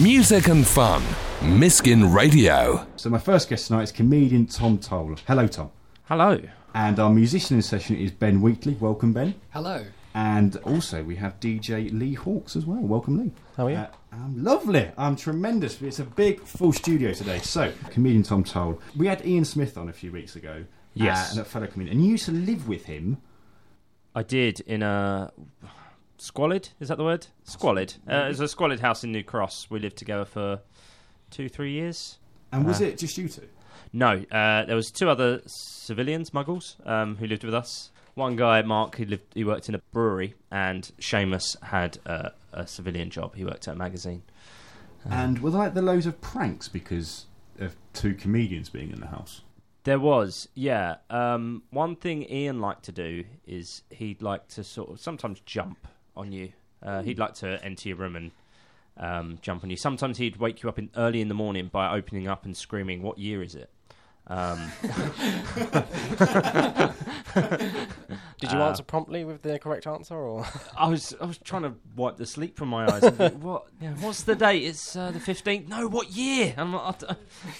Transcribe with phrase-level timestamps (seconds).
[0.00, 1.02] Music and fun.
[1.42, 2.86] Miskin Radio.
[2.96, 5.16] So my first guest tonight is comedian Tom Toal.
[5.26, 5.70] Hello, Tom.
[6.04, 6.40] Hello.
[6.72, 8.74] And our musician in session is Ben Wheatley.
[8.80, 9.34] Welcome, Ben.
[9.50, 9.84] Hello.
[10.14, 12.78] And also we have DJ Lee Hawkes as well.
[12.80, 13.32] Welcome, Lee.
[13.54, 13.76] How are you?
[13.76, 14.90] Uh, I'm lovely.
[14.96, 15.82] I'm tremendous.
[15.82, 17.40] It's a big full studio today.
[17.40, 18.80] So, comedian Tom Toal.
[18.96, 20.64] We had Ian Smith on a few weeks ago.
[20.94, 21.28] Yes.
[21.28, 21.98] Uh, and a fellow comedian.
[21.98, 23.18] And you used to live with him.
[24.14, 25.32] I did in a
[26.22, 26.70] squalid.
[26.80, 27.26] Is that the word?
[27.44, 27.94] Squalid.
[28.10, 29.68] Uh, it was a squalid house in New Cross.
[29.70, 30.60] We lived together for
[31.30, 32.18] two, three years.
[32.52, 33.48] And was Uh, it just you two?
[33.92, 37.90] No, uh, there was two other civilians, muggles, um, who lived with us.
[38.14, 39.34] One guy, Mark, he lived.
[39.34, 43.34] He worked in a brewery, and Seamus had a, a civilian job.
[43.34, 44.22] He worked at a magazine.
[45.10, 47.26] And were there like the loads of pranks because
[47.58, 49.40] of two comedians being in the house?
[49.84, 50.96] There was, yeah.
[51.10, 55.88] Um, one thing Ian liked to do is he'd like to sort of sometimes jump
[56.16, 56.52] on you.
[56.82, 58.30] Uh, he'd like to enter your room and
[58.96, 59.76] um, jump on you.
[59.76, 63.02] Sometimes he'd wake you up in, early in the morning by opening up and screaming,
[63.02, 63.70] "What year is it?"
[64.26, 64.70] Um,
[68.38, 70.44] Did you Uh, answer promptly with the correct answer, or
[70.76, 73.02] I was I was trying to wipe the sleep from my eyes.
[73.04, 73.66] and think, what?
[73.80, 74.64] Yeah, what's the date?
[74.64, 75.68] It's uh, the fifteenth.
[75.68, 76.54] No, what year?
[76.56, 77.02] I'm not,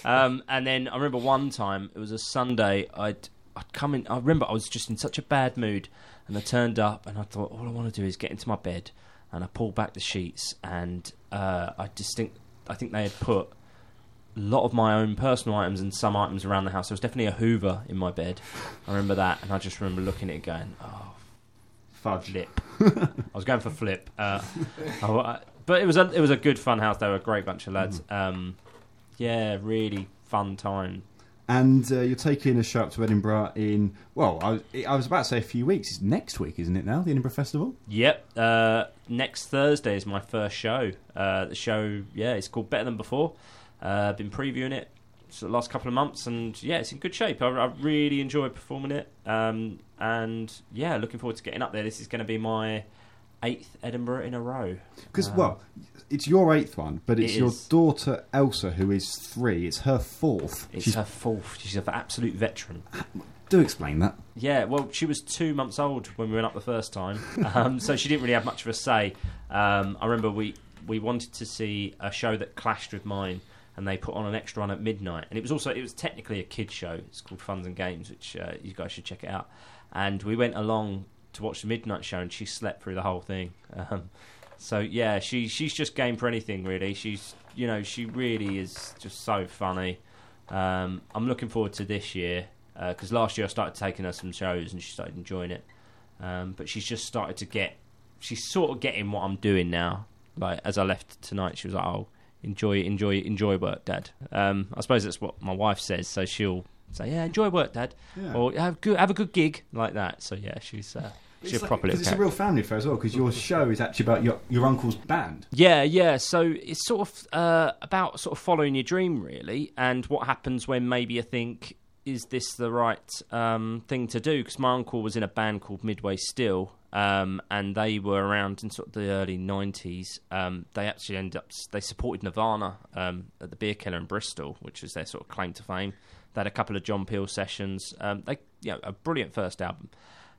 [0.04, 2.88] um, and then I remember one time it was a Sunday.
[2.94, 4.06] I'd I'd come in.
[4.08, 5.88] I remember I was just in such a bad mood,
[6.32, 8.48] and I turned up and I thought all I want to do is get into
[8.48, 8.90] my bed,
[9.30, 12.38] and I pulled back the sheets and uh, I distinct.
[12.68, 13.48] I think they had put
[14.34, 16.88] a lot of my own personal items and some items around the house.
[16.88, 18.40] There was definitely a Hoover in my bed.
[18.88, 21.12] I remember that, and I just remember looking at it going, "Oh,
[21.90, 22.30] Fudge.
[22.30, 22.60] flip.
[22.80, 24.08] I was going for flip.
[24.18, 24.40] Uh,
[25.02, 26.96] I- but it was a it was a good fun house.
[26.96, 28.02] They were a great bunch of lads.
[28.10, 28.56] Um,
[29.18, 31.02] yeah, really fun time.
[31.48, 35.06] And uh, you're taking a show up to Edinburgh in, well, I was, I was
[35.06, 35.90] about to say a few weeks.
[35.90, 37.74] It's next week, isn't it now, the Edinburgh Festival?
[37.88, 38.38] Yep.
[38.38, 40.92] Uh, next Thursday is my first show.
[41.16, 43.34] Uh, the show, yeah, it's called Better Than Before.
[43.82, 44.88] Uh, I've been previewing it
[45.40, 47.40] the last couple of months, and yeah, it's in good shape.
[47.42, 51.82] I, I really enjoy performing it, um, and yeah, looking forward to getting up there.
[51.82, 52.84] This is going to be my
[53.42, 54.76] eighth Edinburgh in a row.
[54.96, 55.60] Because, Uh, well,
[56.10, 59.66] it's your eighth one, but it's It your daughter Elsa who is three.
[59.66, 60.68] It's her fourth.
[60.72, 61.58] It's She's, her fourth.
[61.60, 62.82] She's an absolute veteran.
[63.48, 64.16] do explain that.
[64.36, 67.18] Yeah, well, she was two months old when we went up the first time,
[67.54, 69.14] um, so she didn't really have much of a say.
[69.50, 70.54] Um, I remember we
[70.86, 73.40] we wanted to see a show that clashed with mine,
[73.76, 75.92] and they put on an extra one at midnight, and it was also it was
[75.92, 76.92] technically a kids show.
[76.92, 79.48] It's called Funs and Games, which uh, you guys should check it out.
[79.92, 81.04] And we went along
[81.34, 83.52] to watch the midnight show, and she slept through the whole thing.
[83.74, 84.10] Um,
[84.58, 86.94] so yeah, she she's just game for anything really.
[86.94, 89.98] She's you know she really is just so funny.
[90.48, 92.46] Um, I'm looking forward to this year
[92.88, 95.64] because last year I started taking her some shows and she started enjoying it.
[96.20, 97.74] Um, but she's just started to get,
[98.20, 100.06] she's sort of getting what I'm doing now.
[100.36, 102.06] Like as I left tonight, she was like, "Oh,
[102.42, 106.64] enjoy, enjoy, enjoy work, Dad." Um, I suppose that's what my wife says, so she'll
[106.92, 108.34] say, "Yeah, enjoy work, Dad," Yeah.
[108.34, 110.22] or have good, have a good gig like that.
[110.22, 111.10] So yeah, she's uh,
[111.42, 113.14] she's It's, a like- proper 'cause little it's a real family affair as well, because
[113.14, 115.46] your show is actually about your, your uncle's band.
[115.50, 116.16] Yeah, yeah.
[116.18, 120.68] So it's sort of uh, about sort of following your dream, really, and what happens
[120.68, 122.98] when maybe you think, is this the right
[123.30, 124.42] um, thing to do?
[124.42, 128.62] Because my uncle was in a band called Midway Still, um, and they were around
[128.62, 130.18] in sort of the early '90s.
[130.30, 134.82] Um, they actually ended up they supported Nirvana um, at the Bierkeller in Bristol, which
[134.82, 135.92] was their sort of claim to fame.
[136.34, 137.94] They had a couple of John Peel sessions.
[138.00, 139.90] Um, they, you know, a brilliant first album,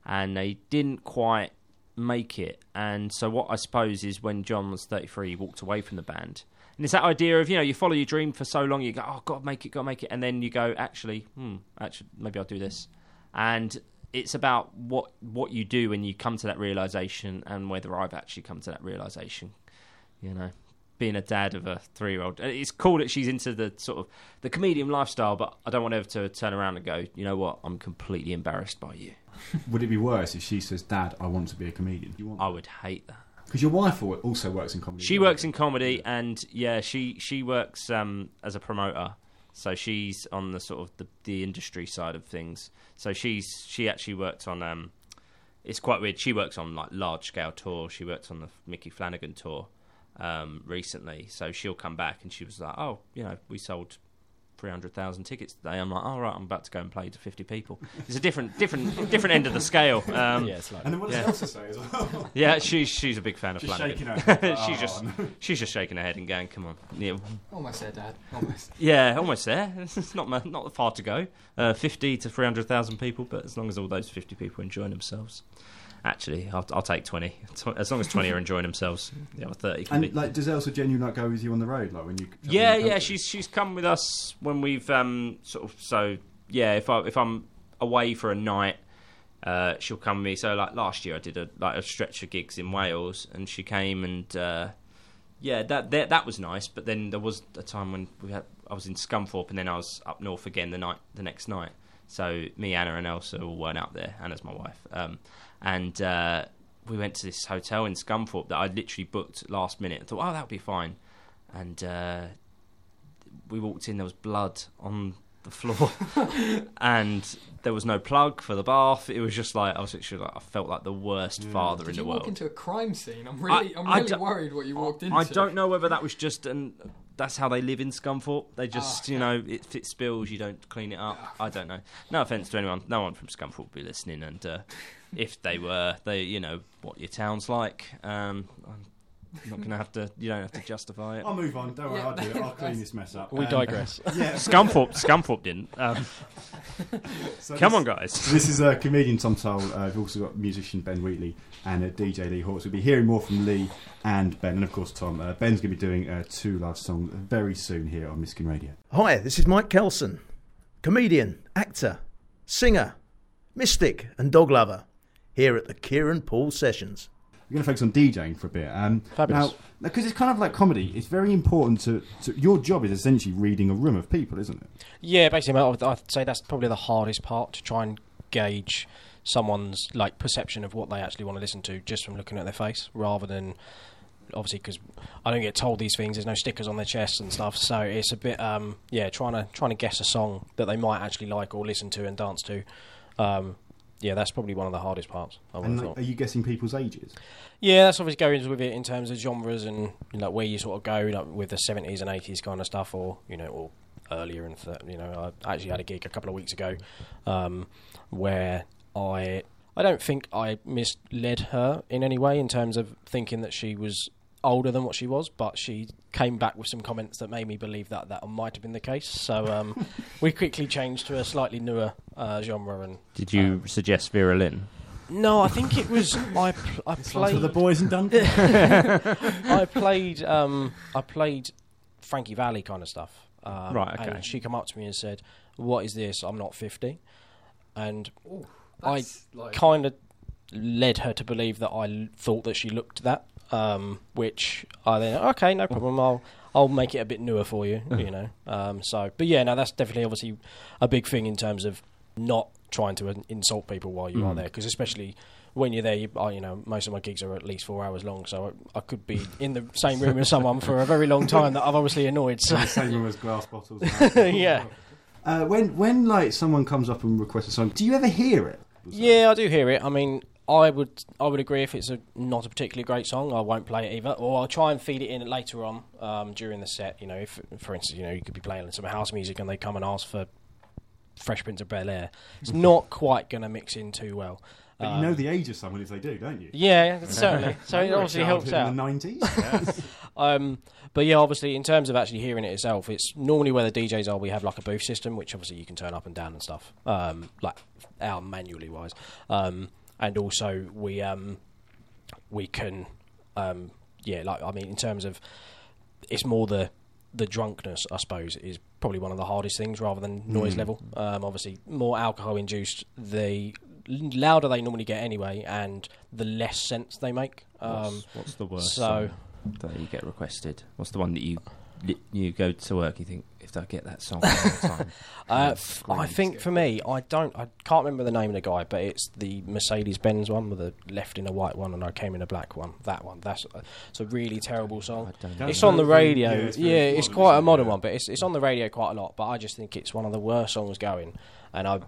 [0.06, 1.52] and they didn't quite
[1.96, 2.64] make it.
[2.74, 6.04] And so what I suppose is when John was 33, he walked away from the
[6.04, 6.44] band.
[6.78, 8.94] And it's that idea of, you know, you follow your dream for so long, you
[8.94, 10.08] go, oh, got to make it, got to make it.
[10.10, 12.88] And then you go, actually, hmm, actually, maybe I'll do this.
[13.34, 13.78] And
[14.12, 18.14] it's about what what you do when you come to that realization and whether I've
[18.14, 19.54] actually come to that realization.
[20.22, 20.50] You know,
[21.04, 22.40] being a dad of a three year old.
[22.40, 24.08] It's cool that she's into the sort of
[24.40, 27.36] the comedian lifestyle, but I don't want her to turn around and go, you know
[27.36, 29.12] what, I'm completely embarrassed by you.
[29.70, 32.14] Would it be worse if she says, Dad, I want to be a comedian?
[32.18, 33.18] You want I would hate that.
[33.44, 35.04] Because your wife also works in comedy.
[35.04, 39.16] She works in comedy, and yeah, she she works um, as a promoter.
[39.52, 42.72] So she's on the sort of the, the industry side of things.
[42.96, 44.64] So she's she actually worked on.
[44.64, 44.92] Um,
[45.66, 46.18] it's quite weird.
[46.18, 47.90] She works on like large scale tour.
[47.90, 49.68] She worked on the Micky Flanagan tour
[50.18, 51.28] um, recently.
[51.30, 53.98] So she'll come back, and she was like, "Oh, you know, we sold."
[54.58, 55.72] 300,000 tickets today.
[55.78, 57.82] I'm like, all right, I'm about to go and play to 50 people.
[58.08, 60.02] It's a different, different, different end of the scale.
[60.08, 61.26] Um, yeah, it's like And then what does Yeah.
[61.26, 62.30] Elsa say as well?
[62.34, 63.90] yeah, she's she's a big fan of Flanagan.
[63.90, 64.58] shaking her head.
[64.66, 65.12] she's Oh, just no.
[65.40, 67.18] she's just shaking her head and going, "Come on, yeah,
[67.52, 68.16] Almost there, Dad.
[68.34, 68.72] Almost.
[68.78, 69.74] yeah, almost there.
[69.80, 71.28] It's not mu- not far to go.
[71.58, 74.64] Uh, Fifty to three hundred thousand people, but as long as all those fifty people
[74.64, 75.44] enjoying themselves,
[76.06, 77.36] Actually, I'll, I'll take twenty.
[77.78, 80.12] As long as twenty are enjoying themselves, the other thirty can And be.
[80.12, 82.28] like, does Elsa genuinely like go with you on the road, like when you?
[82.44, 86.18] Yeah, yeah, she's she's come with us when we've um sort of so
[86.50, 86.74] yeah.
[86.74, 87.46] If I if I'm
[87.80, 88.76] away for a night,
[89.44, 90.36] uh, she'll come with me.
[90.36, 93.48] So like last year, I did a like a stretch of gigs in Wales, and
[93.48, 94.70] she came and uh,
[95.40, 96.68] yeah, that, that that was nice.
[96.68, 99.70] But then there was a time when we had I was in Scunthorpe, and then
[99.70, 101.72] I was up north again the night the next night.
[102.08, 104.16] So me, Anna, and Elsa all weren't out there.
[104.22, 105.20] Anna's my wife, um,
[105.62, 106.02] and.
[106.02, 106.46] Uh,
[106.86, 110.02] we went to this hotel in Scunthorpe that I literally booked last minute.
[110.02, 110.98] I thought, oh, that'll be fine.
[111.54, 112.26] And uh,
[113.50, 115.14] we walked in, there was blood on
[115.44, 115.90] the floor,
[116.82, 119.10] and there was no plug for the bath.
[119.10, 121.92] It was just like I was literally like I felt like the worst father Did
[121.92, 122.16] in the world.
[122.16, 123.28] you the walk into a crime scene?
[123.28, 125.16] I'm really, I- I'm really don't- worried what you walked into.
[125.16, 126.74] I don't know whether that was just an.
[127.16, 128.56] That's how they live in Scunthorpe.
[128.56, 131.36] They just, you know, if it spills, you don't clean it up.
[131.40, 131.80] I don't know.
[132.10, 132.82] No offense to anyone.
[132.88, 134.58] No one from Scunthorpe will be listening, and uh,
[135.16, 137.86] if they were, they, you know, what your town's like.
[138.04, 138.48] Um,
[139.44, 140.12] I'm not going to have to.
[140.18, 141.26] You don't have to justify it.
[141.26, 141.74] I'll move on.
[141.74, 142.36] Don't worry, Yeah, I'll do it.
[142.38, 143.34] I'll clean this mess up.
[143.34, 144.00] We Um, digress.
[144.16, 144.34] Yeah.
[144.34, 145.70] Scunthorpe, Scunthorpe didn't.
[145.78, 146.06] Um,
[147.40, 148.32] so come this- on, guys.
[148.32, 149.62] This is uh, comedian Tom Toal.
[149.74, 151.36] Uh, we've also got musician Ben Wheatley
[151.66, 152.66] and uh, DJ Lee Hawkes.
[152.66, 153.70] We'll be hearing more from Lee
[154.04, 155.20] and Ben, and of course Tom.
[155.20, 158.48] Uh, Ben's going to be doing uh, two live songs very soon here on Miskin
[158.48, 158.72] Radio.
[158.92, 160.20] Hi, this is Mike Kelson,
[160.82, 162.00] comedian, actor,
[162.46, 162.96] singer,
[163.56, 164.86] mystic, and dog lover,
[165.34, 167.10] here at the Kieran Poole Sessions.
[167.54, 168.68] We're going to focus on DJing for a bit.
[168.74, 169.52] Um, Fabulous.
[169.52, 172.40] Now, because it's kind of like comedy, it's very important to, to.
[172.40, 174.86] Your job is essentially reading a room of people, isn't it?
[175.02, 178.00] Yeah, basically, I would- say that's probably the hardest part to try and
[178.32, 178.88] gauge
[179.24, 182.44] someone's like perception of what they actually want to listen to just from looking at
[182.46, 183.54] their face, rather than
[184.34, 184.80] obviously because
[185.24, 186.16] I don't get told these things.
[186.18, 189.34] There's no stickers on their chests and stuff, so it's a bit um, yeah, trying
[189.34, 192.18] to trying to guess a song that they might actually like or listen to and
[192.18, 192.64] dance to.
[193.20, 193.58] Um,
[194.04, 195.40] yeah, that's probably one of the hardest parts.
[195.54, 196.02] I would And have like, thought.
[196.04, 197.14] are you guessing people's ages?
[197.62, 200.58] Yeah, that's obviously goes with it in terms of genres and you know, where you
[200.58, 203.48] sort of go like, with the seventies and eighties kind of stuff, or you know,
[203.48, 203.70] or
[204.12, 204.46] earlier.
[204.46, 206.76] And th- you know, I actually had a gig a couple of weeks ago
[207.26, 207.68] um,
[208.10, 208.66] where
[208.96, 209.44] I
[209.76, 213.76] I don't think I misled her in any way in terms of thinking that she
[213.76, 214.10] was
[214.44, 217.58] older than what she was, but she came back with some comments that made me
[217.58, 219.06] believe that that might have been the case.
[219.08, 219.86] So um,
[220.22, 222.98] we quickly changed to a slightly newer uh, genre and.
[223.16, 224.68] Did you suggest Vera Lynn?
[225.10, 226.54] No, I think it was I.
[226.54, 227.42] Pl- I For played.
[227.42, 228.22] the boys in Dundee.
[228.26, 231.52] I played um, I played
[232.02, 233.28] Frankie Valli kind of stuff.
[233.44, 234.10] Um, Right, okay.
[234.12, 235.22] And she come up to me and said,
[235.58, 236.24] "What is this?
[236.24, 237.00] I'm not 50."
[237.76, 238.48] And Ooh,
[238.82, 239.04] I
[239.34, 239.94] like, kind of
[240.52, 243.26] led her to believe that I l- thought that she looked that.
[243.54, 246.00] Um, which I then okay, no problem.
[246.00, 246.22] I'll
[246.56, 247.82] I'll make it a bit newer for you.
[247.92, 248.30] You know.
[248.48, 250.38] Um, so, but yeah, no, that's definitely obviously
[250.82, 251.82] a big thing in terms of
[252.18, 255.16] not trying to insult people while you are there, because especially
[255.54, 257.86] when you're there, you, I, you know, most of my gigs are at least four
[257.86, 260.86] hours long, so I, I could be in the same room as someone for a
[260.86, 262.42] very long time that I've obviously annoyed.
[262.42, 263.84] So the same room as glass bottles.
[264.16, 264.66] yeah,
[265.26, 268.48] Uh, when when like someone comes up and requests a song, do you ever hear
[268.48, 268.60] it?
[268.88, 269.84] yeah, I do hear it.
[269.84, 273.32] I mean, I would I would agree if it's a not a particularly great song,
[273.34, 276.34] I won't play it either, or I'll try and feed it in later on um,
[276.34, 277.02] during the set.
[277.02, 279.50] You know, if for instance, you know, you could be playing some house music and
[279.50, 280.26] they come and ask for
[281.22, 282.10] Fresh Prince of Bel Air.
[282.42, 284.42] It's not quite going to mix in too well.
[284.80, 286.50] But Um, you know the age of someone if they do, don't you?
[286.52, 287.56] Yeah, certainly.
[287.66, 288.70] So it obviously helps out.
[288.70, 289.22] In the nineties.
[290.16, 290.60] Um,
[290.94, 294.08] but yeah, obviously, in terms of actually hearing it itself, it's normally where the DJs
[294.12, 294.18] are.
[294.18, 296.44] We have like a booth system, which obviously you can turn up and down and
[296.44, 297.58] stuff, um, like
[298.00, 298.92] our manually wise.
[299.30, 301.38] Um, and also we um,
[302.30, 302.86] we can,
[303.38, 303.72] um,
[304.04, 305.20] yeah, like I mean, in terms of
[306.10, 306.70] it's more the
[307.14, 310.58] the drunkenness, I suppose, is probably one of the hardest things rather than noise Mm.
[310.58, 310.82] level.
[310.98, 313.56] Um, obviously, more alcohol induced, the
[313.88, 317.46] louder they normally get anyway, and the less sense they make.
[317.62, 319.10] Um, what's, what's the worst so-
[319.60, 320.64] that you get requested?
[320.78, 321.38] What's the one that you
[322.12, 323.00] you go to work?
[323.00, 324.92] You think if I get that song all the time?
[325.30, 328.42] Uh, f- I think for me, I don't, I can't remember the name of the
[328.42, 331.84] guy, but it's the Mercedes Benz one with the left in a white one and
[331.84, 332.74] I came in a black one.
[332.84, 335.08] That one, that's uh, it's a really terrible song.
[335.08, 336.32] I don't That's It's on the radio.
[336.32, 336.78] yeah, Yeah, it's it's, very
[337.10, 337.72] modern, quite a modern Yeah.
[337.72, 339.16] one, but it's it's on the radio quite a lot.
[339.18, 341.18] But I just think it's one of the worst songs going,
[341.54, 341.80] and I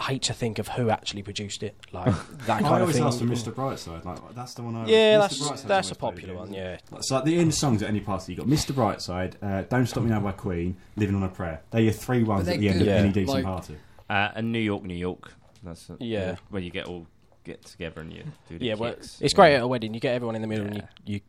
[0.00, 2.06] hate to think of who actually produced it, like
[2.46, 3.04] that I kind of always thing.
[3.04, 3.52] ask for Mr.
[3.52, 4.04] Brightside.
[4.04, 4.76] Like that's the one.
[4.76, 5.20] I yeah, Mr.
[5.20, 6.52] that's Brightside's that's a popular one.
[6.54, 8.72] Yeah, So like the end songs at any party, you got Mr.
[8.72, 11.60] Brightside, uh, Don't Stop Me Now by Queen, Living on a Prayer.
[11.70, 12.88] They're your three ones at the end good.
[12.88, 13.12] of any Yeah.
[13.14, 13.76] decent Like- party.
[14.08, 15.32] Uh, and New York, New York.
[15.62, 16.36] That's uh, Yeah.
[16.50, 17.06] where you get all
[17.44, 18.74] get together and you do the yeah.
[18.74, 19.18] Well, kicks.
[19.20, 19.94] it's great at a wedding.
[19.94, 20.72] You get everyone in the middle, Yeah.
[20.72, 21.20] and you, you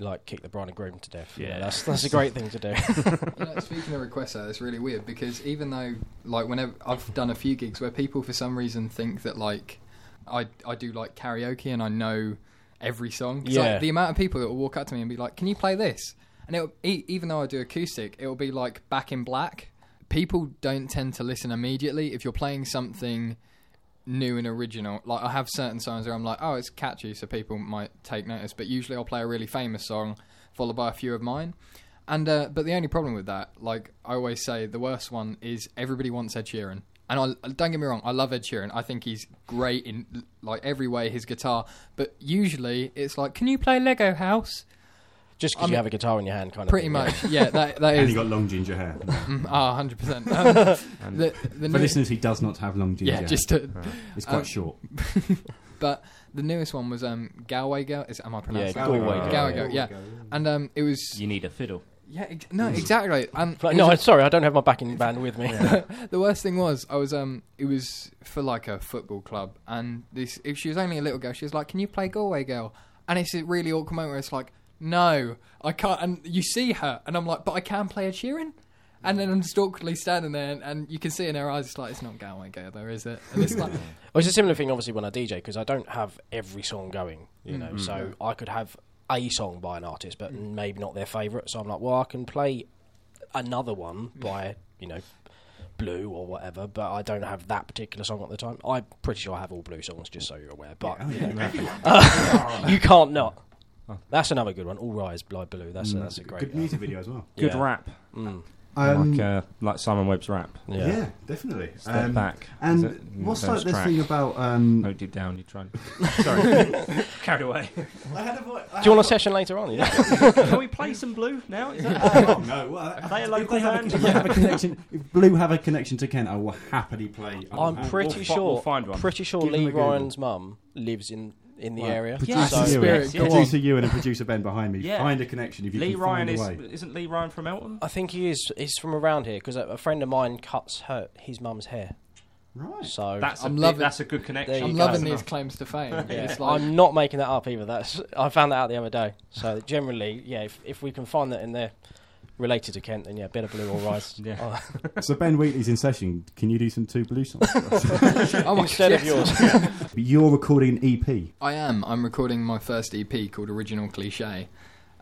[0.00, 1.36] like kick the bride and groom to death.
[1.38, 1.58] Yeah, Yeah.
[1.60, 2.68] that's that's a great thing to do.
[3.38, 7.12] You know, speaking of requests, though, it's really weird because even though, like, whenever I've
[7.14, 9.80] done a few gigs where people for some reason think that like
[10.26, 12.36] I I do like karaoke and I know
[12.80, 13.44] every song.
[13.46, 13.60] Yeah.
[13.72, 15.46] like, the amount of people that will walk up to me and be like, "Can
[15.46, 16.14] you play this?"
[16.46, 19.70] And it'll, e- even though I do acoustic, it will be like Back in Black.
[20.08, 23.36] People don't tend to listen immediately if you're playing something
[24.06, 25.00] new and original.
[25.04, 28.26] Like I have certain songs where I'm like, "Oh, it's catchy," so people might take
[28.26, 28.52] notice.
[28.52, 30.16] But usually I'll play a really famous song
[30.52, 31.54] followed by a few of mine.
[32.08, 35.36] And uh, but the only problem with that, like I always say, the worst one
[35.40, 36.82] is everybody wants Ed Sheeran.
[37.08, 38.70] And I don't get me wrong, I love Ed Sheeran.
[38.74, 41.08] I think he's great in like every way.
[41.08, 41.64] His guitar,
[41.96, 44.64] but usually it's like, can you play Lego House?
[45.38, 46.70] Just I because you have a guitar in your hand, kind of.
[46.70, 47.50] Pretty thing, much, yeah.
[47.50, 48.96] That that And is you got long ginger hair.
[49.48, 50.26] ah, hundred percent.
[51.04, 53.28] Um, The the For new, listeners, he does not have long ginger yeah, hair.
[53.28, 53.68] just to,
[54.16, 54.76] it's quite um, short.
[55.78, 56.02] but
[56.34, 58.04] the newest one was um Galway Girl.
[58.08, 58.76] Is am I pronouncing?
[58.76, 58.88] Yeah, it?
[58.88, 59.30] Galway Girl.
[59.30, 59.70] Galway Girl.
[59.70, 59.88] Yeah,
[60.32, 61.82] and um it was You need a fiddle.
[62.08, 63.28] yeah ex- no exactly.
[63.34, 65.48] Um, Like, no, I'm sorry, I don't have my backing band with me.
[66.10, 70.04] the worst thing was I was um it was for like a football club and
[70.12, 72.44] this if she was only a little girl she was like can you play Galway
[72.44, 72.72] girl
[73.08, 76.72] and it's a really awkward moment where it's like no I can't and you see
[76.72, 78.52] her and I'm like but I can play a Sheeran
[79.04, 81.66] and then I'm just awkwardly standing there and, and you can see in her eyes
[81.66, 83.72] it's like it's not going girl though is it and it's like
[84.14, 86.88] Well, it's a similar thing, obviously, when I DJ because I don't have every song
[86.88, 87.28] going.
[87.44, 87.80] You know, Mm.
[87.80, 88.74] so I could have
[89.10, 91.50] a song by an artist, but maybe not their favourite.
[91.50, 92.64] So I'm like, well, I can play
[93.34, 95.00] another one by you know
[95.76, 98.56] Blue or whatever, but I don't have that particular song at the time.
[98.66, 100.74] I'm pretty sure I have all Blue songs, just so you're aware.
[100.78, 102.66] But yeah.
[102.68, 103.42] you can't not.
[104.10, 104.78] That's another good one.
[104.78, 105.72] All Rise by Blue.
[105.72, 106.40] That's a, that's a great.
[106.40, 107.24] Good uh, music video as well.
[107.36, 107.62] Good yeah.
[107.62, 108.42] rap, Mm,
[108.78, 110.50] Um, like uh, like Simon Webb's rap.
[110.68, 110.86] yeah.
[110.86, 111.06] yeah.
[111.26, 111.70] definitely.
[111.76, 112.46] Step Um, back.
[112.60, 113.00] And Is it?
[113.14, 113.86] what's Those like this track.
[113.86, 114.36] thing about?
[114.38, 115.64] Um, Oh, deep down, you try.
[116.22, 116.74] Sorry,
[117.22, 117.70] carried away.
[118.14, 119.70] I had a vo- I Do you want a had session later on?
[119.72, 119.88] Yeah.
[120.32, 121.70] Can we play some blue now?
[121.70, 123.94] Is that Oh, no, well, Are they a if local have band?
[123.94, 127.08] if they have a connection, if Blue have a connection to Kent, I will happily
[127.08, 127.46] play.
[127.50, 128.44] I will I'm have- pretty fi- sure.
[128.54, 128.98] we'll find one.
[128.98, 129.88] Pretty sure Give them Lee a Google.
[129.88, 131.90] Ryan's mum lives in in the Right.
[131.90, 132.16] area.
[132.18, 134.80] Producer Yes, so, Ewan, Spirit, go producer Ewan and producer Ben behind me.
[134.80, 134.98] Yeah.
[134.98, 136.68] Find a connection if you Lee can Ryan find is a way.
[136.72, 137.78] isn't Lee Ryan from Elton?
[137.82, 138.52] I think he is.
[138.56, 141.94] He's from around here because a, a friend of mine cuts her his mum's hair.
[142.54, 142.86] Right.
[142.86, 144.52] So That's a I'm big- loving- that's a good connection.
[144.52, 144.84] There you I'm go.
[144.86, 147.66] loving these claims to fame yeah, it's like I'm not making that up either.
[147.66, 149.12] That's I found that out the other day.
[149.30, 151.72] So generally, yeah, if if we can find that in there
[152.38, 154.14] related to Kent, then yeah, better blue or rise.
[154.24, 154.36] Yeah.
[154.40, 156.24] Oh, So Ben Wheatley's in session.
[156.36, 157.50] Can you do some two Blue songs?
[157.50, 158.34] for us?
[158.34, 159.40] oh my instead of yes.
[159.40, 159.74] yours.
[159.94, 161.28] You're recording an EP.
[161.40, 164.48] I am I'm recording my first EP called Original Cliche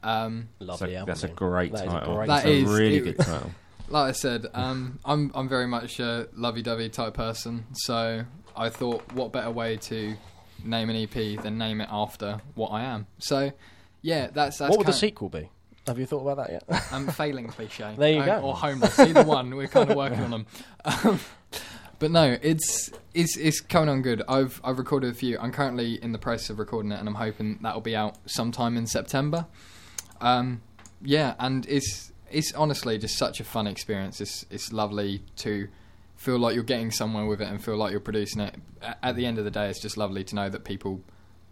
[0.03, 1.07] um Lovely That's a, album.
[1.07, 1.33] that's a yeah.
[1.35, 2.15] great That is a title.
[2.17, 3.51] great That That's a really it- good title.
[3.89, 7.65] like I said, um, I'm I'm very much a lovey-dovey type person.
[7.73, 8.25] So
[8.57, 10.15] I thought, what better way to
[10.63, 13.07] name an EP than name it after what I am?
[13.19, 13.51] So
[14.03, 15.49] yeah, that's that's What would the kind sequel be?
[15.87, 16.87] Have you thought about that yet?
[16.93, 17.95] I'm failing cliche.
[17.97, 18.41] There you Um, go.
[18.41, 19.55] Or homeless, either one.
[19.55, 20.47] We're kind of working on them.
[20.85, 21.21] Um,
[21.99, 24.23] but no, it's it's it's coming on good.
[24.29, 25.39] I've I've recorded a few.
[25.39, 28.77] I'm currently in the process of recording it, and I'm hoping that'll be out sometime
[28.77, 29.47] in September.
[30.21, 30.63] Um,
[31.03, 34.21] yeah, and it's it's honestly just such a fun experience.
[34.21, 35.69] It's it's lovely to
[36.17, 38.55] feel like you're getting somewhere with it and feel like you're producing it.
[39.03, 41.03] At the end of the day, it's just lovely to know that people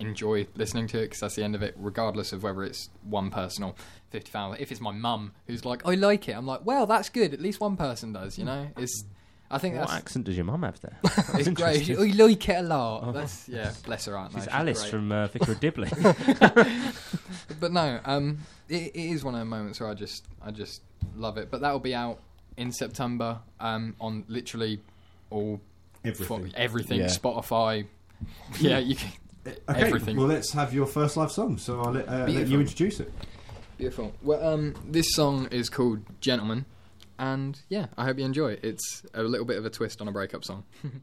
[0.02, 3.30] enjoy listening to it because that's the end of it, regardless of whether it's one
[3.30, 3.74] person or
[4.10, 4.60] 50,000.
[4.60, 7.32] If it's my mum who's like, I like it, I'm like, well, that's good.
[7.32, 8.68] At least one person does, you know?
[8.76, 9.04] It's.
[9.50, 10.96] I think What that's accent does your mum have there?
[11.34, 11.90] it's great.
[11.90, 11.94] I
[12.24, 13.12] like it a lot.
[13.12, 14.32] That's yeah, bless her heart.
[14.32, 14.90] no, She's she's Alice great.
[14.90, 15.90] from uh, Vicar of Dibley.
[17.60, 20.80] But no, um, it, it is one of the moments where I just I just
[21.16, 21.50] love it.
[21.50, 22.18] But that will be out
[22.56, 24.80] in September um, on literally
[25.30, 25.60] all
[26.04, 26.26] Everything.
[26.50, 27.06] fo- everything Yeah.
[27.06, 27.86] Spotify.
[28.58, 29.10] Yeah, you can.
[29.46, 30.16] Okay, Everything.
[30.16, 31.58] well, let's have your first live song.
[31.58, 33.12] So I'll let, uh, let you introduce it.
[33.76, 34.12] Beautiful.
[34.22, 36.64] Well, um, this song is called Gentleman,
[37.18, 38.60] and yeah, I hope you enjoy it.
[38.62, 40.64] It's a little bit of a twist on a breakup song.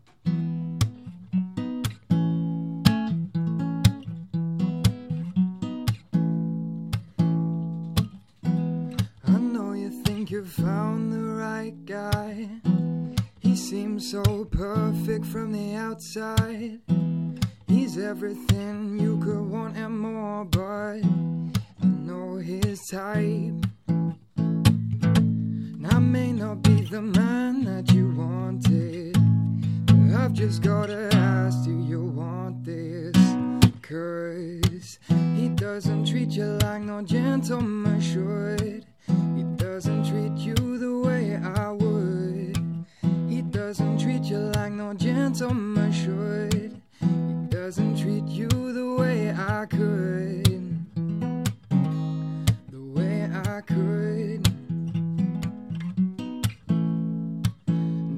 [8.43, 12.47] I know you think you found the right guy.
[13.39, 16.79] He seems so perfect from the outside.
[17.69, 23.63] He's everything you could want and more, but I know his type.
[25.15, 29.13] And I may not be the man that you wanted,
[29.85, 33.15] but I've just gotta ask, do you want this?
[33.83, 34.97] Cause
[35.35, 38.83] he doesn't treat you like no gentleman should.
[39.35, 42.57] He doesn't treat you the way I would.
[43.27, 46.78] He doesn't treat you like no gentleman should
[47.65, 50.45] doesn't treat you the way I could.
[52.71, 54.43] The way I could.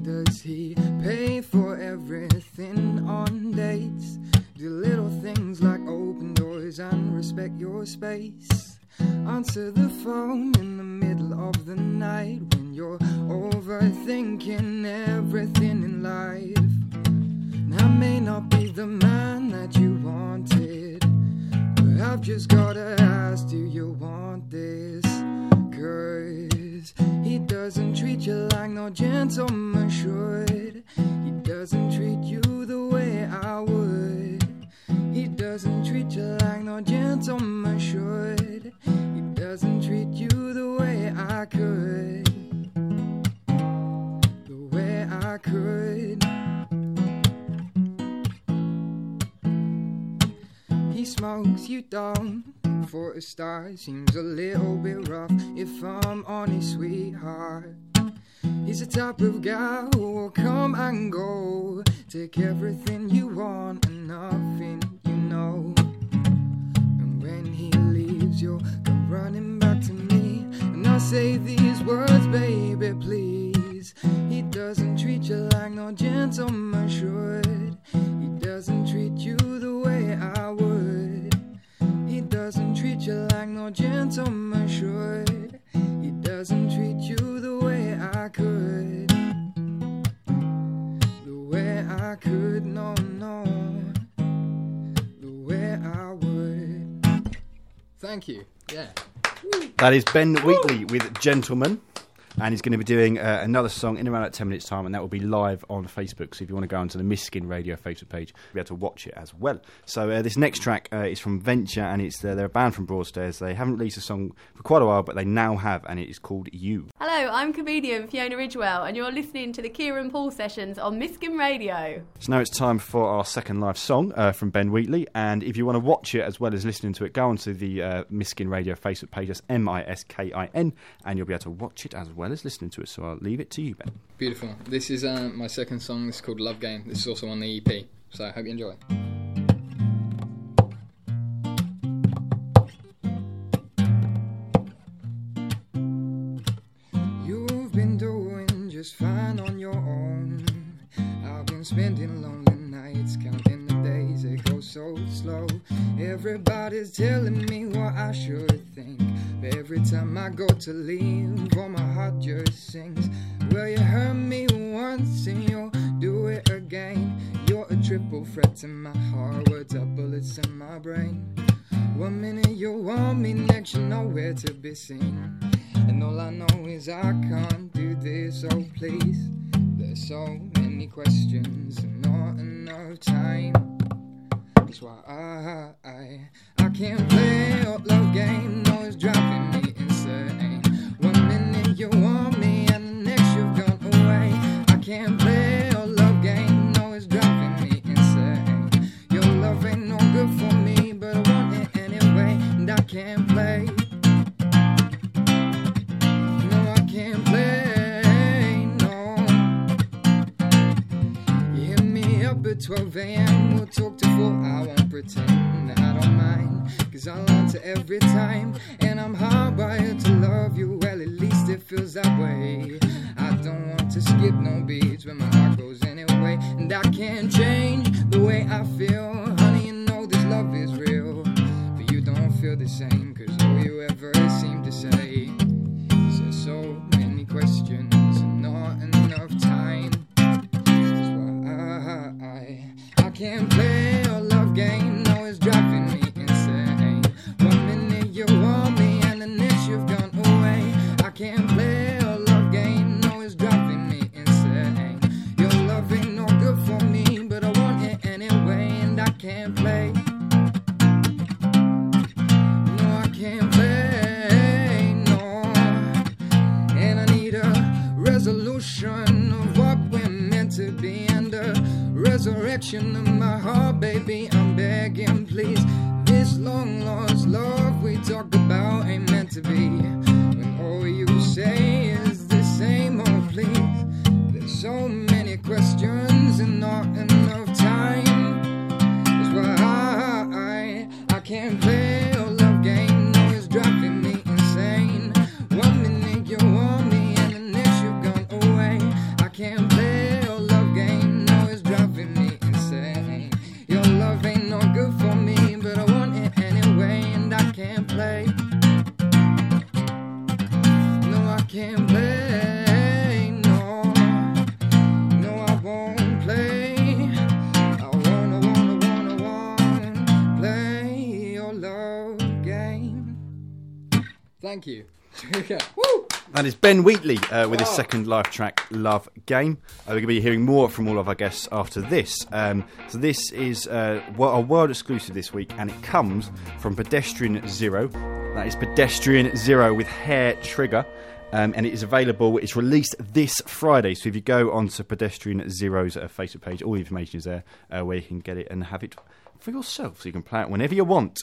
[0.04, 4.18] Does he pay for everything on dates?
[4.56, 8.78] Do little things like open doors and respect your space?
[9.26, 16.71] Answer the phone in the middle of the night when you're overthinking everything in life.
[17.82, 21.00] I may not be the man that you wanted,
[21.74, 25.04] but I've just gotta ask, do you want this?
[25.74, 30.84] Cause he doesn't treat you like no gentleman should.
[31.24, 34.46] He doesn't treat you the way I would.
[35.12, 38.72] He doesn't treat you like no gentleman should.
[38.84, 42.11] He doesn't treat you the way I could.
[51.22, 52.42] Smokes, you don't.
[52.88, 55.30] For a start, seems a little bit rough.
[55.54, 57.76] If I'm honest, sweetheart.
[58.66, 61.84] He's the type of guy who will come and go.
[62.10, 65.72] Take everything you want and nothing you know.
[66.12, 70.44] And when he leaves, you'll come running back to me.
[70.74, 73.94] And I'll say these words, baby, please.
[74.28, 77.78] He doesn't treat you like no gentleman should.
[77.92, 80.71] He doesn't treat you the way I would.
[83.02, 85.58] You like no gentleman should.
[86.00, 89.08] He doesn't treat you the way I could.
[91.26, 93.42] The way I could, no, no.
[95.20, 97.36] The way I would.
[97.98, 98.44] Thank you.
[98.72, 98.86] Yeah.
[99.78, 101.80] That is Ben Wheatley with Gentleman.
[102.42, 104.84] And he's going to be doing uh, another song in around about 10 minutes' time,
[104.84, 106.34] and that will be live on Facebook.
[106.34, 108.66] So if you want to go onto the Miskin Radio Facebook page, you'll be able
[108.66, 109.60] to watch it as well.
[109.84, 112.74] So uh, this next track uh, is from Venture, and it's uh, they're a band
[112.74, 113.38] from Broadstairs.
[113.38, 116.10] They haven't released a song for quite a while, but they now have, and it
[116.10, 116.88] is called You.
[116.98, 121.38] Hello, I'm comedian Fiona Ridgewell, and you're listening to the Kieran Poole sessions on Miskin
[121.38, 122.02] Radio.
[122.18, 125.06] So now it's time for our second live song uh, from Ben Wheatley.
[125.14, 127.54] And if you want to watch it as well as listening to it, go onto
[127.54, 129.28] the uh, Miskin Radio Facebook page.
[129.28, 130.72] That's M I S K I N,
[131.04, 132.88] and you'll be able to watch it as well as listening to it.
[132.88, 133.92] So I'll leave it to you, Ben.
[134.18, 134.54] Beautiful.
[134.68, 136.06] This is uh, my second song.
[136.06, 136.84] This is called Love Game.
[136.86, 137.84] This is also on the EP.
[138.10, 138.74] So I hope you enjoy.
[147.24, 150.44] You've been doing just fine on your own.
[151.24, 155.46] I've been spending lonely nights counting the days, it goes so slow.
[155.98, 159.11] Everybody's telling me what I should think.
[159.44, 163.08] Every time I go to leave, all my heart just sings.
[163.50, 167.20] Well, you hurt me once and you'll do it again.
[167.48, 171.34] You're a triple threat to my heart, words are bullets in my brain.
[171.96, 175.40] One minute you want me, next you're nowhere to be seen.
[175.74, 179.28] And all I know is I can't do this, oh please.
[179.76, 183.78] There's so many questions and not enough time.
[184.54, 186.30] That's why I, I
[186.74, 190.62] can't play your love game, no, it's driving me insane.
[191.00, 194.32] One minute you want me and the next you've gone away.
[194.68, 195.18] I can't
[212.52, 213.54] at 12 a.m.
[213.56, 214.14] We'll talk to 4.
[214.14, 216.70] I won't pretend that I don't mind.
[216.92, 218.54] Cause I'll answer every time.
[218.80, 220.78] And I'm hardwired to love you.
[220.82, 222.78] Well, at least it feels that way.
[223.16, 226.36] I don't want to skip no beats when my heart goes anyway.
[226.58, 229.34] And I can't change the way I feel.
[229.38, 231.22] Honey, you know this love is real.
[231.24, 233.14] But you don't feel the same.
[233.14, 235.30] Cause all you ever seem to say
[236.28, 237.81] is so many questions
[243.22, 245.04] can't play your love game.
[245.04, 247.04] No, it's driving me insane.
[247.38, 250.74] One minute you want me and the next you've gone away.
[251.04, 252.98] I can't play your love game.
[252.98, 254.98] No, it's driving me insane.
[255.38, 259.54] Your love ain't no good for me, but I want it anyway, and I can't
[259.54, 259.92] play.
[262.78, 264.94] No, I can't play.
[265.06, 265.52] No.
[266.76, 271.54] And I need a resolution of what we're meant to be and a
[271.92, 273.11] resurrection
[324.52, 324.84] Thank you.
[325.34, 325.58] Okay.
[325.76, 326.06] Woo!
[326.34, 329.56] That is Ben Wheatley uh, with his second live track, Love Game.
[329.62, 332.26] Uh, we're going to be hearing more from all of our guests after this.
[332.32, 337.48] Um, so, this is uh, a world exclusive this week, and it comes from Pedestrian
[337.48, 337.88] Zero.
[338.34, 340.84] That is Pedestrian Zero with Hair Trigger.
[341.32, 342.36] Um, and it is available.
[342.36, 343.94] It's released this Friday.
[343.94, 347.42] So if you go onto Pedestrian Zero's uh, Facebook page, all the information is there
[347.70, 348.96] uh, where you can get it and have it
[349.38, 350.02] for yourself.
[350.02, 351.22] So you can play it whenever you want.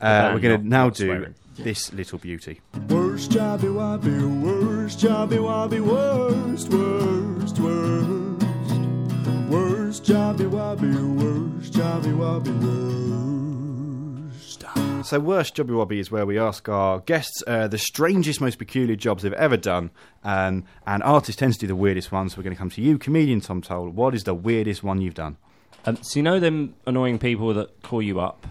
[0.00, 1.34] Uh, we're going to now do swearing.
[1.58, 2.60] this little beauty.
[2.88, 8.46] Worst jobby wobby, worst jobby wobby, worst, worst, worst.
[9.50, 12.52] Worst jobby wobby, worst jobby wobby,
[14.30, 14.64] worst.
[15.04, 18.96] So, worst jobby wobby is where we ask our guests uh, the strangest, most peculiar
[18.96, 19.90] jobs they've ever done.
[20.24, 22.32] Um, and artists tend to do the weirdest ones.
[22.32, 23.88] So, we're going to come to you, comedian Tom Toal.
[23.90, 25.36] What is the weirdest one you've done?
[25.84, 28.46] Um, so you know them annoying people that call you up.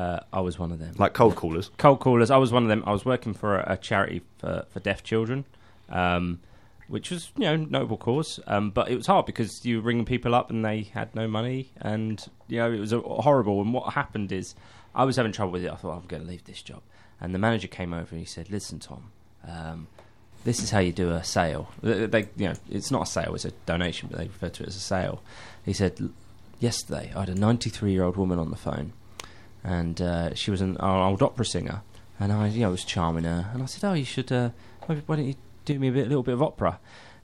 [0.00, 0.94] Uh, I was one of them.
[0.98, 1.70] Like cold callers.
[1.78, 2.30] cold callers.
[2.30, 2.82] I was one of them.
[2.86, 5.44] I was working for a, a charity for, for deaf children,
[5.88, 6.40] um,
[6.88, 8.40] which was you know noble cause.
[8.46, 11.26] Um, but it was hard because you were ringing people up and they had no
[11.28, 13.60] money, and you know it was uh, horrible.
[13.60, 14.54] And what happened is
[14.94, 15.70] I was having trouble with it.
[15.72, 16.82] I thought I'm going to leave this job,
[17.20, 19.10] and the manager came over and he said, "Listen, Tom."
[19.46, 19.86] Um,
[20.44, 21.68] this is how you do a sale.
[21.82, 24.62] They, they- you know, it's not a sale; it's a donation, but they refer to
[24.62, 25.22] it as a sale.
[25.64, 26.00] He said,
[26.58, 28.92] yesterday I had a 93-year-old woman on the phone,
[29.64, 31.82] and uh, she was an old opera singer,
[32.18, 34.30] and I, you know, was charming her, and I said, "Oh, you should.
[34.32, 34.50] Uh,
[34.86, 36.78] why don't you do me a bit, little bit of opera?"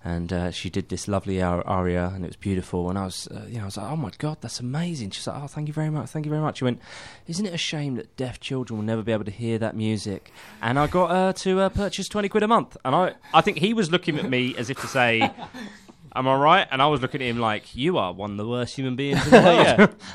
[0.05, 2.88] And uh, she did this lovely aria, and it was beautiful.
[2.88, 5.27] And I was, uh, you know, I was like, "Oh my god, that's amazing!" She's
[5.27, 6.81] like, "Oh, thank you very much, thank you very much." She went,
[7.27, 10.31] "Isn't it a shame that deaf children will never be able to hear that music?"
[10.62, 13.59] And I got her to uh, purchase twenty quid a month, and I, I think
[13.59, 15.29] he was looking at me as if to say.
[16.14, 16.68] Am I right?
[16.70, 19.22] And I was looking at him like, "You are one of the worst human beings
[19.27, 19.96] in the world."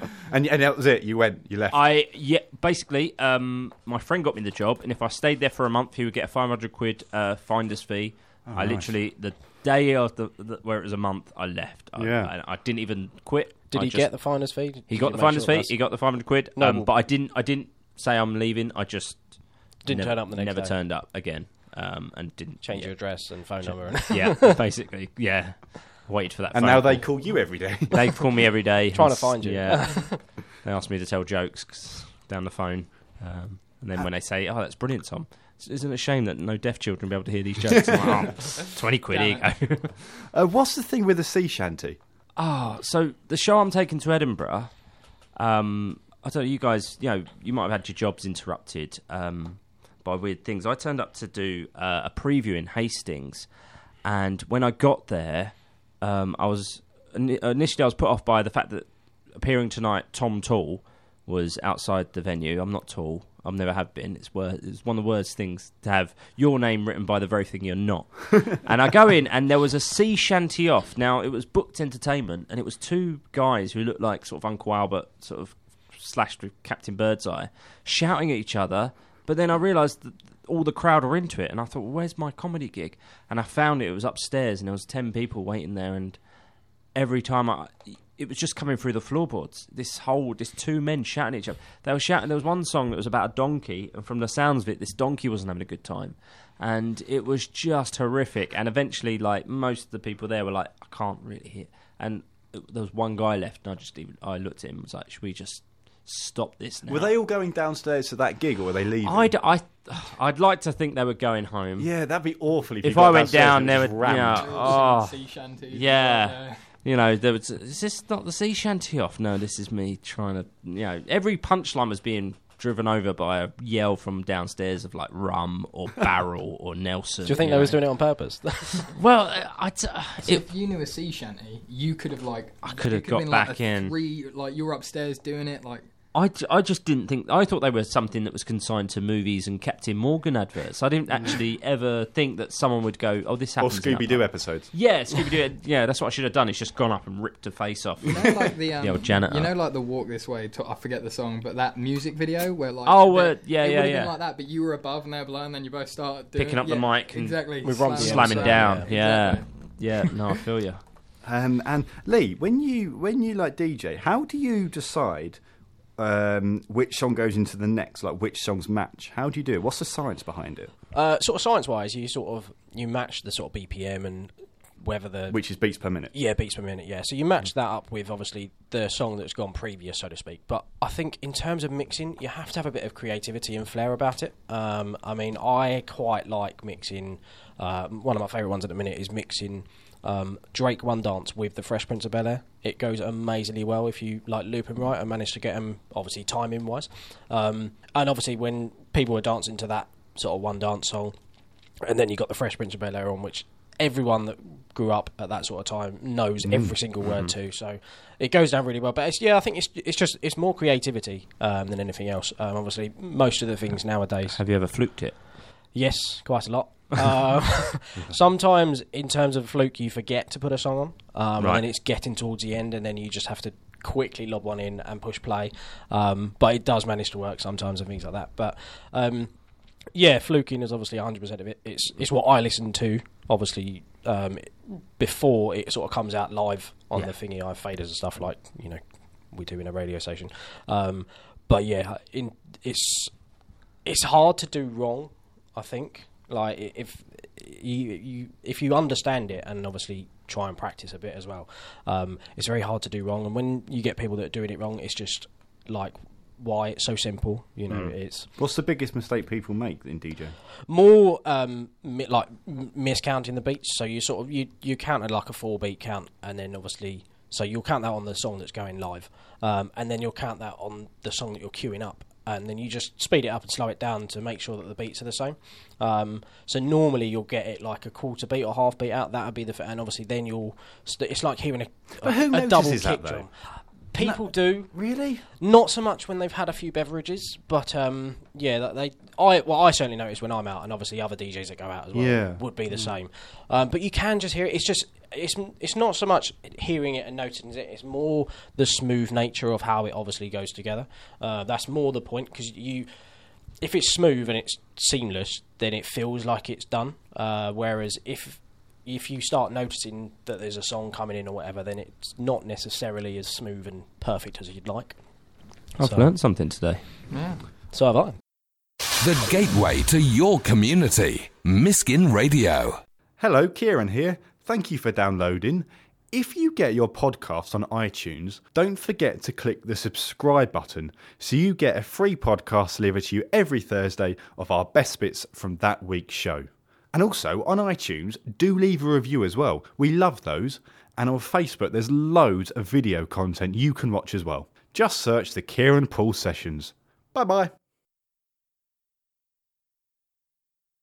[0.32, 1.04] And, and that was it.
[1.04, 1.72] You went, you left.
[1.74, 5.50] I yeah, basically, um, my friend got me the job, and if I stayed there
[5.50, 8.14] for a month, he would get a five hundred quid uh, finder's fee.
[8.46, 8.70] I nice.
[8.70, 9.32] literally the
[9.62, 11.90] day after the, where it was a month, I left.
[11.92, 12.42] I, Yeah.
[12.46, 13.54] I, I didn't even quit.
[13.70, 14.70] Did I he just- get the finder's fee?
[14.70, 15.66] Did He got the finder's sure fee.
[15.68, 16.50] He got the five hundred quid.
[16.56, 17.30] No, um, but I didn't.
[17.36, 18.72] I didn't say I'm leaving.
[18.76, 19.16] I just
[19.84, 20.66] Didn't never, turn up the next Never day.
[20.66, 22.88] turned up again, um, and didn't Change yeah.
[22.88, 23.86] your address and phone number.
[23.86, 25.52] And yeah, basically, yeah.
[26.08, 26.52] Waited for that.
[26.54, 27.18] and phone now they call.
[27.18, 27.76] call you every day.
[27.90, 28.90] They call me every day.
[28.94, 29.52] Trying to find you.
[29.52, 29.88] Yeah.
[30.64, 32.86] they ask me to tell jokes down the phone.
[33.20, 35.26] Um, and then when they say, oh, that's brilliant, Tom.
[35.70, 37.88] Isn't it a shame that no deaf children will be able to hear these jokes?
[37.88, 39.76] Like, oh, 20 quid, here you go.
[40.34, 41.98] uh, what's the thing with the sea shanty?
[42.36, 44.68] Oh, so the show I'm taking to Edinburgh,
[45.38, 48.98] um, I don't know, you guys, you know, you might have had your jobs interrupted
[49.08, 49.58] um,
[50.04, 50.66] by weird things.
[50.66, 53.48] I turned up to do uh, a preview in Hastings,
[54.04, 55.52] and when I got there,
[56.02, 56.82] um, I was
[57.14, 58.86] initially I was put off by the fact that
[59.34, 60.82] appearing tonight, Tom Tall
[61.26, 62.60] was outside the venue.
[62.60, 63.24] I'm not tall.
[63.44, 64.16] I've never have been.
[64.16, 67.28] It's wor- it's one of the worst things to have your name written by the
[67.28, 68.06] very thing you're not.
[68.66, 70.98] and I go in, and there was a sea shanty off.
[70.98, 74.44] Now it was booked entertainment, and it was two guys who looked like sort of
[74.44, 75.54] Uncle Albert, sort of
[75.96, 77.46] slashed with Captain Birdseye,
[77.84, 78.92] shouting at each other.
[79.26, 80.14] But then I realised that
[80.46, 82.96] all the crowd were into it, and I thought, well, "Where's my comedy gig?"
[83.30, 83.88] And I found it.
[83.88, 86.18] It was upstairs, and there was ten people waiting there, and
[86.94, 87.68] every time I,
[88.18, 89.66] it was just coming through the floorboards.
[89.70, 91.58] This whole, this two men shouting at each other.
[91.82, 92.28] They were shouting.
[92.28, 94.80] There was one song that was about a donkey, and from the sounds of it,
[94.80, 96.14] this donkey wasn't having a good time,
[96.58, 98.56] and it was just horrific.
[98.56, 101.66] And eventually, like most of the people there were like, I can't really hear.
[101.98, 104.84] And there was one guy left, and I just, even, I looked at him and
[104.84, 105.62] was like, should we just
[106.06, 106.92] stop this now?
[106.92, 109.08] Were they all going downstairs to that gig or were they leaving?
[109.08, 109.60] I'd, I,
[110.18, 111.80] I'd like to think they were going home.
[111.80, 114.16] yeah, that'd be awful if, If I went down, and there it would, was you
[114.16, 114.48] rammed.
[114.50, 115.72] know, oh, sea shanties.
[115.74, 116.54] Yeah.
[116.84, 117.50] You know, there was.
[117.50, 119.18] Is this not the sea shanty off?
[119.18, 120.46] No, this is me trying to.
[120.64, 125.08] You know, every punchline was being driven over by a yell from downstairs of like
[125.10, 127.24] rum or barrel or Nelson.
[127.24, 127.60] Do you think they know.
[127.60, 128.40] was doing it on purpose?
[129.02, 129.70] Well, uh, I.
[129.70, 129.88] T-
[130.22, 133.04] So it, if you knew a sea shanty, you could have like I could have
[133.04, 133.88] got been, like, back a in.
[133.88, 135.82] Three, like you were upstairs doing it, like
[136.16, 137.30] I, j- I just didn't think.
[137.30, 140.82] I thought they were something that was consigned to movies and Captain Morgan adverts.
[140.82, 144.08] I didn't actually ever think that someone would go, "Oh, this Or happens." in Scooby
[144.08, 144.70] Doo episodes.
[144.72, 145.56] Yeah, Scooby Doo.
[145.64, 146.48] Yeah, that's what I should have done.
[146.48, 148.02] It's just gone up and ripped a face off.
[148.02, 149.36] you know, like the um, The old janitor.
[149.36, 150.48] You know, like the walk this way.
[150.48, 153.70] To, I forget the song, but that music video where like Oh, uh, yeah, it
[153.72, 153.98] yeah, would have yeah.
[154.00, 155.88] been like that, but you were above and they were below, and then you both
[155.90, 158.78] start doing, Picking up the mic and exactly with Ron slamming Yeah, down.
[158.78, 159.52] yeah, Yeah, exactly.
[159.80, 160.02] yeah.
[160.14, 160.74] No, I feel you.
[161.28, 165.40] Um, and Lee, when you when you like DJ, how do you decide
[165.98, 168.02] um, which song goes into the next?
[168.02, 169.10] Like which songs match?
[169.14, 169.62] How do you do it?
[169.62, 170.70] What's the science behind it?
[170.94, 174.32] uh, sort of science-wise, you sort of you match the sort of BPM and
[174.84, 176.12] whether the Which is beats per minute.
[176.14, 176.86] yeah, beats per minute.
[176.86, 180.16] Yeah, so you match that up with obviously the song that's gone previous, so to
[180.16, 180.42] speak.
[180.46, 183.56] But I think in terms of mixing, you have to have a bit of creativity
[183.56, 184.32] and flair about it.
[184.48, 187.18] Um, I mean, I quite like mixing.
[187.58, 189.64] Uh, one of my favourite ones at the minute is mixing
[190.06, 192.42] um, Drake One Dance with the Fresh Prince of Bel Air.
[192.62, 195.80] It goes amazingly well if you like loop them right and manage to get him,
[195.94, 196.88] obviously timing wise.
[197.28, 201.14] Um, and obviously when people were dancing to that sort of one dance song,
[201.86, 203.44] and then you got the Fresh Prince of Bel Air on, which
[203.78, 204.38] everyone that
[204.74, 207.50] grew up at that sort of time knows every single word to.
[207.50, 207.80] So
[208.18, 208.92] it goes down really well.
[208.92, 212.32] But it's, yeah, I think it's it's just it's more creativity um, than anything else.
[212.38, 214.36] Um, obviously, most of the things nowadays.
[214.36, 215.14] Have you ever fluked it?
[215.72, 216.70] Yes, quite a lot.
[216.90, 217.42] Um,
[218.10, 221.56] sometimes, in terms of fluke, you forget to put a song on, um, Right.
[221.58, 224.58] and it's getting towards the end, and then you just have to quickly lob one
[224.60, 225.50] in and push play.
[225.90, 228.30] Um, but it does manage to work sometimes and things like that.
[228.36, 228.56] But
[228.92, 229.28] um,
[229.92, 231.60] yeah, fluking is obviously 100% of it.
[231.64, 234.38] It's it's what I listen to, obviously, um,
[234.98, 237.42] before it sort of comes out live on the thingy.
[237.42, 238.78] I have faders and stuff like you know
[239.32, 240.30] we do in a radio station.
[240.68, 241.06] Um,
[241.48, 242.32] but yeah, in,
[242.64, 243.08] it's
[243.84, 245.10] it's hard to do wrong.
[245.54, 247.04] I think like if
[247.62, 251.48] you, you if you understand it and obviously try and practice a bit as well,
[251.86, 253.26] um, it's very hard to do wrong.
[253.26, 255.26] And when you get people that are doing it wrong, it's just
[255.68, 255.94] like
[256.38, 257.46] why it's so simple.
[257.54, 260.26] You know, it's What's the biggest mistake people make in DJ?
[260.68, 263.68] more um, mi- like m- miscounting the beats.
[263.76, 267.04] So you sort of you you counted like a four beat count, and then obviously
[267.30, 269.08] so you'll count that on the song that's going live,
[269.42, 272.58] um, and then you'll count that on the song that you're queuing up, and then
[272.58, 275.00] you just speed it up and slow it down to make sure that the beats
[275.00, 275.36] are the same.
[275.80, 279.12] Um, so normally you'll get it like a quarter beat or half beat out.
[279.12, 281.66] That would be the f- and obviously then you'll st- it's like hearing a,
[282.02, 283.28] But who a, a double notices that, kick drum.
[283.92, 284.68] People do.
[284.74, 285.20] Really?
[285.40, 288.90] Not so much when they've had a few beverages, but um, yeah, that they.
[289.18, 291.88] I well, I certainly notice when I'm out, and obviously other DJs that go out
[291.88, 292.32] as well Yeah.
[292.34, 293.08] would be the same.
[293.48, 294.54] Um, but you can just hear it.
[294.54, 297.68] It's just it's it's not so much hearing it and noticing it.
[297.70, 300.86] It's more the smooth nature of how it obviously goes together.
[301.20, 302.86] Uh, that's more the point because you.
[303.62, 306.94] If it's smooth and it's seamless, then it feels like it's done.
[307.14, 308.38] Uh, whereas if
[308.84, 312.44] if you start noticing that there's a song coming in or whatever, then it's not
[312.44, 314.94] necessarily as smooth and perfect as you'd like.
[315.78, 316.78] I've So- learnt something today.
[317.72, 318.12] So have I.
[319.04, 321.30] The gateway to your community.
[321.44, 322.82] Miskin Radio.
[323.16, 324.18] Hello, Kieran here.
[324.46, 325.64] Thank you for downloading.
[326.12, 331.34] If you get your podcast on iTunes, don't forget to click the subscribe button so
[331.34, 335.56] you get a free podcast delivered to you every Thursday of our best bits from
[335.56, 336.44] that week's show.
[336.94, 339.64] And also on iTunes, do leave a review as well.
[339.78, 340.60] We love those.
[340.96, 344.48] And on Facebook, there's loads of video content you can watch as well.
[344.74, 346.72] Just search the Kieran Poole Sessions.
[347.12, 347.50] Bye bye.